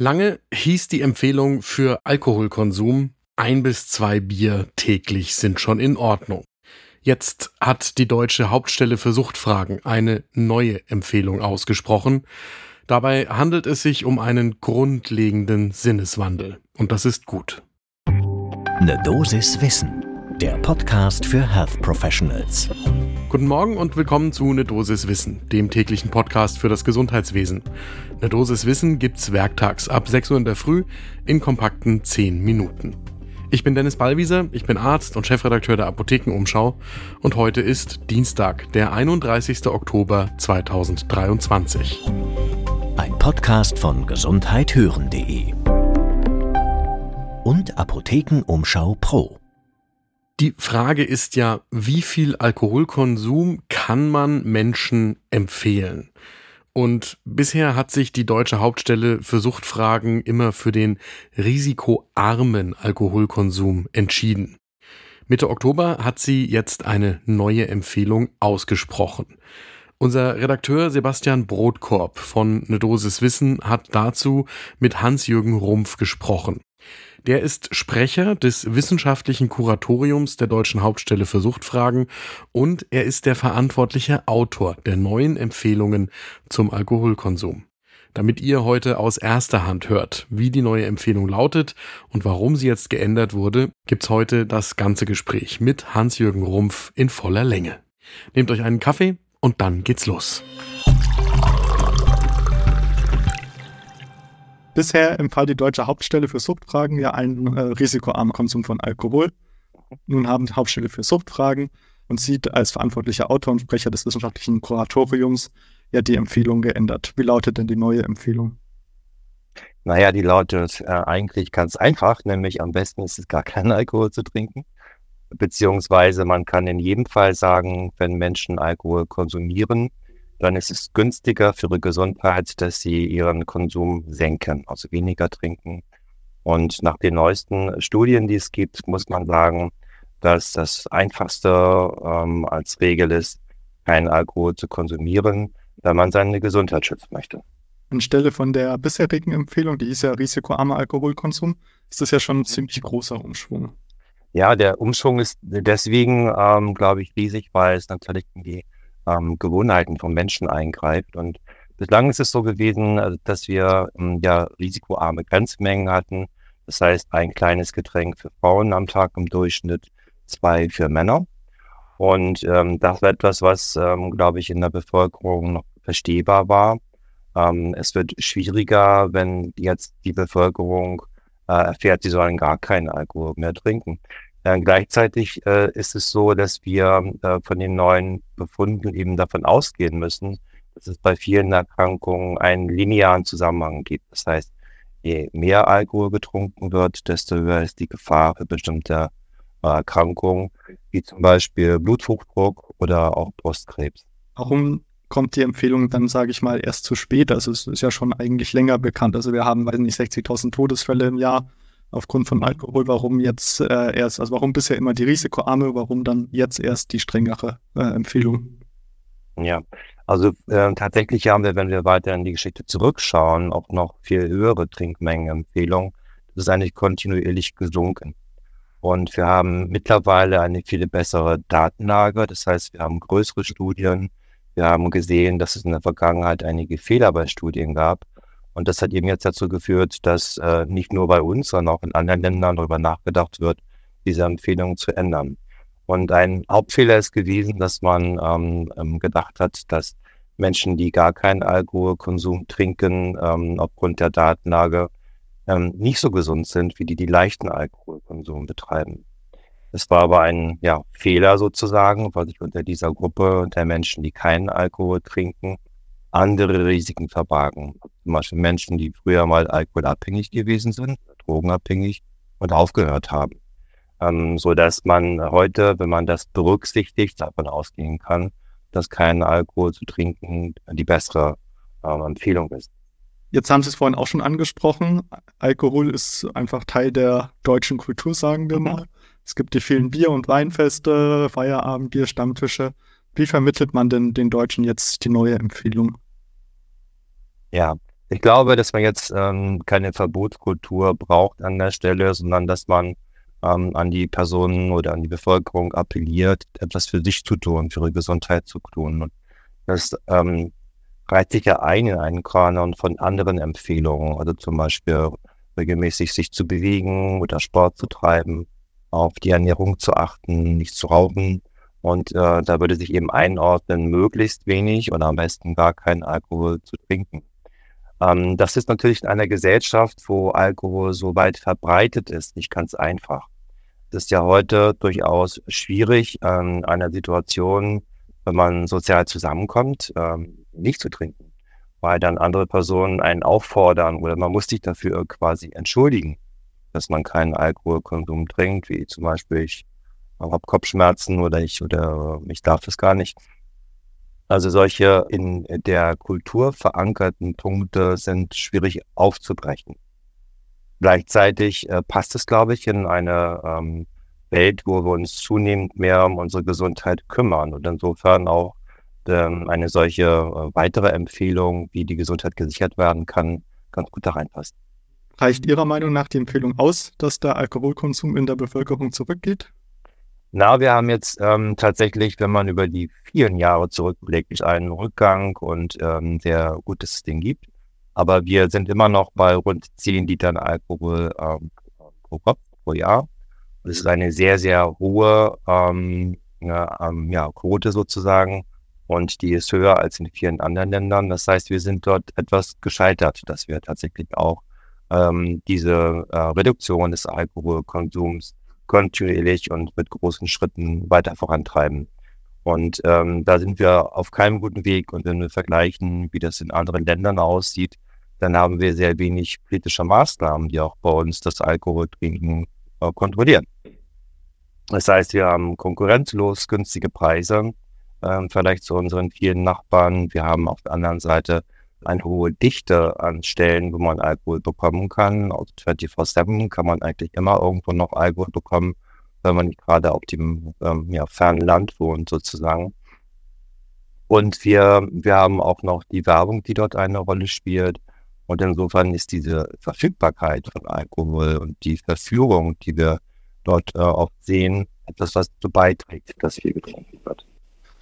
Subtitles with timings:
[0.00, 6.44] Lange hieß die Empfehlung für Alkoholkonsum, ein bis zwei Bier täglich sind schon in Ordnung.
[7.02, 12.22] Jetzt hat die deutsche Hauptstelle für Suchtfragen eine neue Empfehlung ausgesprochen.
[12.86, 16.60] Dabei handelt es sich um einen grundlegenden Sinneswandel.
[16.76, 17.64] Und das ist gut.
[18.06, 20.04] Eine Dosis Wissen,
[20.40, 22.70] der Podcast für Health Professionals.
[23.30, 27.62] Guten Morgen und willkommen zu Ne Dosis Wissen, dem täglichen Podcast für das Gesundheitswesen.
[28.22, 30.84] Ne Dosis Wissen gibt's werktags ab 6 Uhr in der Früh
[31.26, 32.96] in kompakten 10 Minuten.
[33.50, 36.78] Ich bin Dennis Ballwieser, ich bin Arzt und Chefredakteur der Apothekenumschau
[37.20, 39.66] und heute ist Dienstag, der 31.
[39.66, 42.06] Oktober 2023.
[42.96, 45.52] Ein Podcast von gesundheithören.de
[47.44, 49.37] und Apothekenumschau Pro.
[50.40, 56.12] Die Frage ist ja, wie viel Alkoholkonsum kann man Menschen empfehlen?
[56.72, 61.00] Und bisher hat sich die deutsche Hauptstelle für Suchtfragen immer für den
[61.36, 64.58] risikoarmen Alkoholkonsum entschieden.
[65.26, 69.38] Mitte Oktober hat sie jetzt eine neue Empfehlung ausgesprochen.
[69.98, 74.46] Unser Redakteur Sebastian Brotkorb von Ne Dosis Wissen hat dazu
[74.78, 76.60] mit Hans-Jürgen Rumpf gesprochen.
[77.26, 82.06] Der ist Sprecher des wissenschaftlichen Kuratoriums der Deutschen Hauptstelle für Suchtfragen
[82.52, 86.10] und er ist der verantwortliche Autor der neuen Empfehlungen
[86.48, 87.64] zum Alkoholkonsum.
[88.14, 91.74] Damit ihr heute aus erster Hand hört, wie die neue Empfehlung lautet
[92.08, 97.10] und warum sie jetzt geändert wurde, gibt's heute das ganze Gespräch mit Hans-Jürgen Rumpf in
[97.10, 97.78] voller Länge.
[98.34, 100.42] Nehmt euch einen Kaffee und dann geht's los.
[104.78, 109.32] Bisher empfahl die deutsche Hauptstelle für Suchtfragen ja einen äh, risikoarmen Konsum von Alkohol.
[110.06, 111.70] Nun haben die Hauptstelle für Suchtfragen
[112.06, 115.50] und sieht als verantwortlicher Autor und Sprecher des wissenschaftlichen Kuratoriums
[115.90, 117.12] ja die Empfehlung geändert.
[117.16, 118.58] Wie lautet denn die neue Empfehlung?
[119.82, 124.12] Naja, die lautet äh, eigentlich ganz einfach, nämlich am besten ist es gar keinen Alkohol
[124.12, 124.64] zu trinken.
[125.30, 129.90] Beziehungsweise man kann in jedem Fall sagen, wenn Menschen Alkohol konsumieren,
[130.38, 135.82] dann ist es günstiger für ihre Gesundheit, dass sie ihren Konsum senken, also weniger trinken.
[136.42, 139.70] Und nach den neuesten Studien, die es gibt, muss man sagen,
[140.20, 141.48] dass das Einfachste
[142.04, 143.40] ähm, als Regel ist,
[143.84, 147.42] keinen Alkohol zu konsumieren, wenn man seine Gesundheit schützen möchte.
[147.90, 151.56] Anstelle von der bisherigen Empfehlung, die ist ja risikoarmer Alkoholkonsum,
[151.90, 153.72] ist das ja schon ein ziemlich großer Umschwung.
[154.34, 158.64] Ja, der Umschwung ist deswegen, ähm, glaube ich, riesig, weil es natürlich die
[159.08, 161.16] ähm, Gewohnheiten von Menschen eingreift.
[161.16, 161.38] Und
[161.76, 166.26] bislang ist es so gewesen, äh, dass wir ähm, ja risikoarme Grenzmengen hatten.
[166.66, 169.88] Das heißt, ein kleines Getränk für Frauen am Tag im Durchschnitt,
[170.26, 171.26] zwei für Männer.
[171.96, 176.78] Und ähm, das war etwas, was, ähm, glaube ich, in der Bevölkerung noch verstehbar war.
[177.34, 181.02] Ähm, es wird schwieriger, wenn jetzt die Bevölkerung
[181.48, 183.98] äh, erfährt, sie sollen gar keinen Alkohol mehr trinken.
[184.44, 189.44] Äh, gleichzeitig äh, ist es so, dass wir äh, von den neuen Befunden eben davon
[189.44, 190.38] ausgehen müssen,
[190.74, 194.04] dass es bei vielen Erkrankungen einen linearen Zusammenhang gibt.
[194.10, 194.52] Das heißt,
[195.02, 199.08] je mehr Alkohol getrunken wird, desto höher ist die Gefahr für bestimmte
[199.62, 200.50] äh, Erkrankungen,
[200.90, 204.04] wie zum Beispiel Bluthochdruck oder auch Brustkrebs.
[204.36, 207.32] Warum kommt die Empfehlung dann, sage ich mal, erst zu spät?
[207.32, 209.16] Also es ist ja schon eigentlich länger bekannt.
[209.16, 211.50] Also wir haben, weiß nicht, 60.000 Todesfälle im Jahr
[211.90, 216.28] aufgrund von Alkohol, warum jetzt äh, erst, also warum bisher immer die risikoarme, warum dann
[216.32, 218.58] jetzt erst die strengere äh, Empfehlung?
[219.36, 219.60] Ja,
[220.06, 224.28] also äh, tatsächlich haben wir, wenn wir weiter in die Geschichte zurückschauen, auch noch viel
[224.28, 225.92] höhere Trinkmengenempfehlungen.
[226.34, 228.14] Das ist eigentlich kontinuierlich gesunken.
[228.80, 232.26] Und wir haben mittlerweile eine viel bessere Datenlage.
[232.26, 234.10] Das heißt, wir haben größere Studien.
[234.54, 238.04] Wir haben gesehen, dass es in der Vergangenheit einige Fehler bei Studien gab.
[238.58, 241.82] Und das hat eben jetzt dazu geführt, dass äh, nicht nur bei uns, sondern auch
[241.84, 243.60] in anderen Ländern darüber nachgedacht wird,
[244.04, 245.36] diese Empfehlungen zu ändern.
[245.86, 249.96] Und ein Hauptfehler ist gewesen, dass man ähm, ähm, gedacht hat, dass
[250.38, 254.88] Menschen, die gar keinen Alkoholkonsum trinken, ähm, aufgrund der Datenlage
[255.46, 259.04] ähm, nicht so gesund sind, wie die, die leichten Alkoholkonsum betreiben.
[259.70, 264.10] Es war aber ein ja, Fehler sozusagen, weil sich unter dieser Gruppe der Menschen, die
[264.10, 265.58] keinen Alkohol trinken,
[266.10, 267.74] andere Risiken verbargen.
[268.04, 272.02] Zum Beispiel Menschen, die früher mal alkoholabhängig gewesen sind, drogenabhängig
[272.38, 273.40] und aufgehört haben.
[274.00, 278.30] Ähm, so dass man heute, wenn man das berücksichtigt, davon ausgehen kann,
[278.70, 281.36] dass kein Alkohol zu trinken die bessere
[281.84, 282.70] ähm, Empfehlung ist.
[283.30, 285.02] Jetzt haben Sie es vorhin auch schon angesprochen.
[285.38, 288.64] Alkohol ist einfach Teil der deutschen Kultur, sagen wir mhm.
[288.64, 288.84] mal.
[289.24, 292.72] Es gibt die vielen Bier- und Weinfeste, Feierabendbier, Stammtische.
[293.18, 295.98] Wie vermittelt man denn den Deutschen jetzt die neue Empfehlung?
[297.50, 297.74] Ja,
[298.10, 302.94] Ich glaube, dass man jetzt ähm, keine Verbotskultur braucht an der Stelle, sondern dass man
[303.42, 307.80] ähm, an die Personen oder an die Bevölkerung appelliert, etwas für sich zu tun, für
[307.80, 309.02] ihre Gesundheit zu tun.
[309.02, 309.12] Und
[309.66, 310.52] das ähm,
[311.08, 315.10] reiht sich ja ein in einen Kanon von anderen Empfehlungen, also zum Beispiel
[315.58, 318.46] regelmäßig sich zu bewegen oder Sport zu treiben,
[318.90, 321.42] auf die Ernährung zu achten, nicht zu rauchen.
[321.88, 326.60] Und äh, da würde sich eben einordnen, möglichst wenig oder am besten gar keinen Alkohol
[326.62, 327.22] zu trinken.
[327.98, 332.74] Ähm, das ist natürlich in einer Gesellschaft, wo Alkohol so weit verbreitet ist, nicht ganz
[332.74, 333.28] einfach.
[333.90, 337.82] Es ist ja heute durchaus schwierig, an einer Situation,
[338.26, 341.32] wenn man sozial zusammenkommt, ähm, nicht zu trinken,
[341.80, 346.18] weil dann andere Personen einen auffordern oder man muss sich dafür quasi entschuldigen,
[346.74, 349.64] dass man keinen Alkoholkonsum trinkt, wie zum Beispiel ich
[350.20, 353.16] habe Kopfschmerzen oder ich oder ich darf das gar nicht.
[354.28, 359.76] Also solche in der Kultur verankerten Punkte sind schwierig aufzubrechen.
[360.80, 363.86] Gleichzeitig äh, passt es, glaube ich, in eine ähm,
[364.30, 368.54] Welt, wo wir uns zunehmend mehr um unsere Gesundheit kümmern und insofern auch
[369.08, 373.42] ähm, eine solche äh, weitere Empfehlung, wie die Gesundheit gesichert werden kann,
[373.72, 374.54] ganz gut da reinpasst.
[375.16, 379.52] Reicht Ihrer Meinung nach die Empfehlung aus, dass der Alkoholkonsum in der Bevölkerung zurückgeht?
[380.30, 385.36] Na, wir haben jetzt ähm, tatsächlich, wenn man über die vielen Jahre zurückblickt, einen Rückgang
[385.36, 387.46] und ähm, sehr gutes Ding gibt.
[387.94, 391.50] Aber wir sind immer noch bei rund 10 Litern Alkohol ähm,
[392.02, 393.08] pro Kopf pro Jahr.
[393.64, 398.44] Das ist eine sehr, sehr hohe ähm, ja, ähm, ja, Quote sozusagen.
[398.86, 401.08] Und die ist höher als in vielen anderen Ländern.
[401.08, 404.42] Das heißt, wir sind dort etwas gescheitert, dass wir tatsächlich auch
[404.90, 408.34] ähm, diese äh, Reduktion des Alkoholkonsums
[408.68, 411.88] kontinuierlich und mit großen Schritten weiter vorantreiben.
[412.44, 414.92] Und ähm, da sind wir auf keinem guten Weg.
[414.92, 417.74] Und wenn wir vergleichen, wie das in anderen Ländern aussieht,
[418.20, 422.46] dann haben wir sehr wenig politische Maßnahmen, die auch bei uns das Alkoholtrinken
[422.80, 423.44] äh, kontrollieren.
[424.68, 427.52] Das heißt, wir haben konkurrenzlos günstige Preise,
[428.02, 430.12] äh, vielleicht zu unseren vielen Nachbarn.
[430.12, 431.44] Wir haben auf der anderen Seite
[431.84, 435.32] eine hohe Dichte an Stellen, wo man Alkohol bekommen kann.
[435.32, 438.74] Also 24-7 kann man eigentlich immer irgendwo noch Alkohol bekommen,
[439.22, 442.74] wenn man nicht gerade auf dem ähm, ja, fernen Land wohnt sozusagen.
[444.08, 447.78] Und wir, wir haben auch noch die Werbung, die dort eine Rolle spielt.
[448.26, 452.98] Und insofern ist diese Verfügbarkeit von Alkohol und die Verführung, die wir
[453.44, 457.26] dort äh, oft sehen, etwas, was dazu beiträgt, dass viel getrunken wird.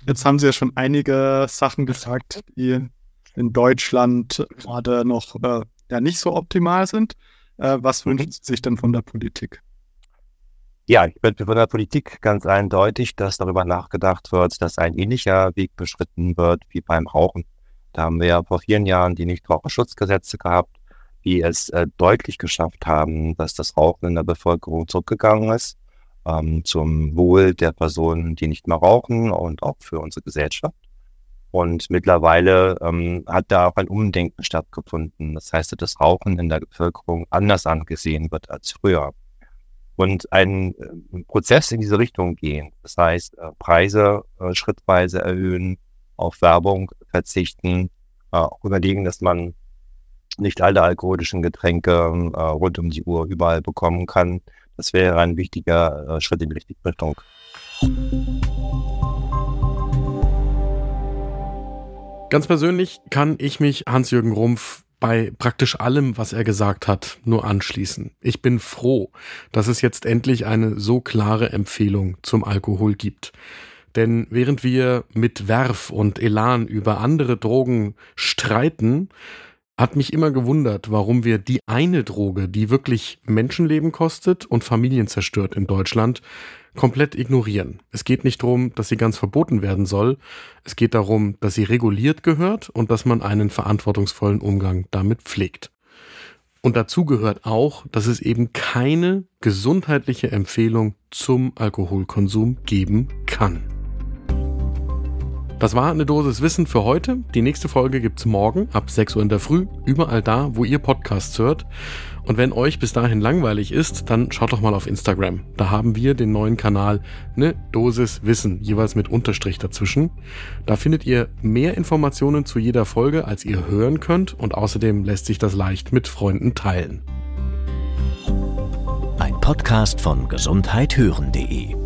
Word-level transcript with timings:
Jetzt 0.06 0.24
haben 0.24 0.38
Sie 0.38 0.46
ja 0.46 0.52
schon 0.52 0.72
einige 0.76 1.46
Sachen 1.48 1.86
gesagt, 1.86 2.44
die 2.56 2.88
in 3.36 3.52
Deutschland 3.52 4.46
gerade 4.56 5.04
noch 5.04 5.36
äh, 5.42 5.60
ja 5.90 6.00
nicht 6.00 6.18
so 6.18 6.34
optimal 6.34 6.86
sind. 6.86 7.14
Äh, 7.58 7.78
was 7.80 8.04
mhm. 8.04 8.10
wünschen 8.10 8.32
Sie 8.32 8.40
sich 8.42 8.62
denn 8.62 8.76
von 8.76 8.92
der 8.92 9.02
Politik? 9.02 9.62
Ja, 10.88 11.04
ich 11.06 11.20
bin 11.20 11.34
von 11.36 11.56
der 11.56 11.66
Politik 11.66 12.20
ganz 12.20 12.46
eindeutig, 12.46 13.16
dass 13.16 13.38
darüber 13.38 13.64
nachgedacht 13.64 14.30
wird, 14.30 14.62
dass 14.62 14.78
ein 14.78 14.94
ähnlicher 14.94 15.50
Weg 15.56 15.74
beschritten 15.74 16.36
wird 16.36 16.62
wie 16.68 16.80
beim 16.80 17.08
Rauchen. 17.08 17.44
Da 17.92 18.02
haben 18.02 18.20
wir 18.20 18.28
ja 18.28 18.42
vor 18.42 18.60
vielen 18.60 18.86
Jahren 18.86 19.16
die 19.16 19.26
Nichtraucherschutzgesetze 19.26 20.38
gehabt, 20.38 20.76
die 21.24 21.40
es 21.42 21.70
äh, 21.70 21.86
deutlich 21.96 22.38
geschafft 22.38 22.86
haben, 22.86 23.34
dass 23.36 23.54
das 23.54 23.76
Rauchen 23.76 24.10
in 24.10 24.14
der 24.14 24.22
Bevölkerung 24.22 24.86
zurückgegangen 24.86 25.50
ist, 25.50 25.76
ähm, 26.24 26.64
zum 26.64 27.16
Wohl 27.16 27.54
der 27.54 27.72
Personen, 27.72 28.36
die 28.36 28.46
nicht 28.46 28.68
mehr 28.68 28.76
rauchen 28.76 29.32
und 29.32 29.64
auch 29.64 29.76
für 29.80 29.98
unsere 29.98 30.22
Gesellschaft. 30.22 30.76
Und 31.50 31.88
mittlerweile 31.90 32.76
ähm, 32.82 33.24
hat 33.26 33.46
da 33.48 33.68
auch 33.68 33.76
ein 33.76 33.88
Umdenken 33.88 34.42
stattgefunden. 34.42 35.34
Das 35.34 35.52
heißt, 35.52 35.72
dass 35.72 35.78
das 35.78 36.00
Rauchen 36.00 36.38
in 36.38 36.48
der 36.48 36.60
Bevölkerung 36.60 37.26
anders 37.30 37.66
angesehen 37.66 38.30
wird 38.30 38.50
als 38.50 38.72
früher. 38.72 39.12
Und 39.96 40.30
ein 40.32 40.74
äh, 40.74 41.22
Prozess 41.26 41.72
in 41.72 41.80
diese 41.80 41.98
Richtung 41.98 42.36
gehen. 42.36 42.72
Das 42.82 42.96
heißt, 42.98 43.38
äh, 43.38 43.50
Preise 43.58 44.22
äh, 44.38 44.54
schrittweise 44.54 45.22
erhöhen, 45.22 45.78
auf 46.16 46.40
Werbung 46.42 46.90
verzichten, 47.10 47.90
auch 48.30 48.64
überlegen, 48.64 49.04
dass 49.04 49.20
man 49.20 49.54
nicht 50.38 50.60
alle 50.62 50.82
alkoholischen 50.82 51.42
Getränke 51.42 52.06
rund 52.06 52.78
um 52.78 52.88
die 52.88 53.02
Uhr 53.04 53.26
überall 53.26 53.60
bekommen 53.60 54.06
kann. 54.06 54.40
Das 54.78 54.94
wäre 54.94 55.18
ein 55.18 55.36
wichtiger 55.36 56.18
Schritt 56.20 56.40
in 56.40 56.48
die 56.48 56.54
richtige 56.54 56.80
Richtung. 56.84 57.20
Ganz 62.28 62.48
persönlich 62.48 63.00
kann 63.10 63.36
ich 63.38 63.60
mich 63.60 63.84
Hans-Jürgen 63.88 64.32
Rumpf 64.32 64.82
bei 64.98 65.32
praktisch 65.38 65.78
allem, 65.78 66.18
was 66.18 66.32
er 66.32 66.42
gesagt 66.42 66.88
hat, 66.88 67.18
nur 67.24 67.44
anschließen. 67.44 68.10
Ich 68.20 68.42
bin 68.42 68.58
froh, 68.58 69.12
dass 69.52 69.68
es 69.68 69.80
jetzt 69.80 70.04
endlich 70.06 70.44
eine 70.44 70.80
so 70.80 71.00
klare 71.00 71.52
Empfehlung 71.52 72.16
zum 72.22 72.42
Alkohol 72.42 72.94
gibt. 72.94 73.32
Denn 73.94 74.26
während 74.30 74.64
wir 74.64 75.04
mit 75.14 75.46
Werf 75.46 75.90
und 75.90 76.18
Elan 76.18 76.66
über 76.66 76.98
andere 76.98 77.36
Drogen 77.36 77.94
streiten, 78.16 79.08
hat 79.78 79.94
mich 79.94 80.12
immer 80.12 80.30
gewundert, 80.30 80.90
warum 80.90 81.24
wir 81.24 81.38
die 81.38 81.60
eine 81.66 82.02
Droge, 82.02 82.48
die 82.48 82.70
wirklich 82.70 83.18
Menschenleben 83.24 83.92
kostet 83.92 84.46
und 84.46 84.64
Familien 84.64 85.06
zerstört 85.06 85.54
in 85.54 85.66
Deutschland, 85.66 86.22
komplett 86.74 87.14
ignorieren. 87.14 87.80
Es 87.90 88.04
geht 88.04 88.24
nicht 88.24 88.42
darum, 88.42 88.74
dass 88.74 88.88
sie 88.88 88.96
ganz 88.96 89.18
verboten 89.18 89.62
werden 89.62 89.86
soll. 89.86 90.18
Es 90.64 90.76
geht 90.76 90.94
darum, 90.94 91.36
dass 91.40 91.54
sie 91.54 91.64
reguliert 91.64 92.22
gehört 92.22 92.70
und 92.70 92.90
dass 92.90 93.04
man 93.04 93.22
einen 93.22 93.50
verantwortungsvollen 93.50 94.40
Umgang 94.40 94.86
damit 94.90 95.22
pflegt. 95.22 95.70
Und 96.62 96.76
dazu 96.76 97.04
gehört 97.04 97.44
auch, 97.44 97.86
dass 97.92 98.06
es 98.06 98.20
eben 98.20 98.52
keine 98.52 99.24
gesundheitliche 99.40 100.32
Empfehlung 100.32 100.94
zum 101.10 101.52
Alkoholkonsum 101.54 102.58
geben 102.64 103.08
kann. 103.26 103.75
Das 105.58 105.74
war 105.74 105.90
eine 105.90 106.04
Dosis 106.04 106.42
Wissen 106.42 106.66
für 106.66 106.84
heute. 106.84 107.18
Die 107.34 107.40
nächste 107.40 107.68
Folge 107.68 108.02
gibt's 108.02 108.26
morgen 108.26 108.68
ab 108.74 108.90
6 108.90 109.16
Uhr 109.16 109.22
in 109.22 109.30
der 109.30 109.40
Früh, 109.40 109.66
überall 109.86 110.20
da, 110.20 110.50
wo 110.52 110.64
ihr 110.64 110.78
Podcasts 110.78 111.38
hört. 111.38 111.64
Und 112.26 112.36
wenn 112.36 112.52
euch 112.52 112.78
bis 112.78 112.92
dahin 112.92 113.22
langweilig 113.22 113.72
ist, 113.72 114.10
dann 114.10 114.30
schaut 114.32 114.52
doch 114.52 114.60
mal 114.60 114.74
auf 114.74 114.86
Instagram. 114.86 115.44
Da 115.56 115.70
haben 115.70 115.96
wir 115.96 116.12
den 116.12 116.30
neuen 116.30 116.58
Kanal 116.58 117.00
eine 117.36 117.54
Dosis 117.72 118.20
Wissen, 118.22 118.60
jeweils 118.62 118.96
mit 118.96 119.08
Unterstrich 119.08 119.58
dazwischen. 119.58 120.10
Da 120.66 120.76
findet 120.76 121.06
ihr 121.06 121.28
mehr 121.40 121.74
Informationen 121.78 122.44
zu 122.44 122.58
jeder 122.58 122.84
Folge, 122.84 123.24
als 123.24 123.46
ihr 123.46 123.66
hören 123.66 123.98
könnt 124.00 124.38
und 124.38 124.54
außerdem 124.54 125.04
lässt 125.04 125.24
sich 125.24 125.38
das 125.38 125.54
leicht 125.54 125.90
mit 125.90 126.06
Freunden 126.06 126.54
teilen. 126.54 127.02
Ein 129.18 129.40
Podcast 129.40 130.02
von 130.02 130.28
gesundheithören.de 130.28 131.85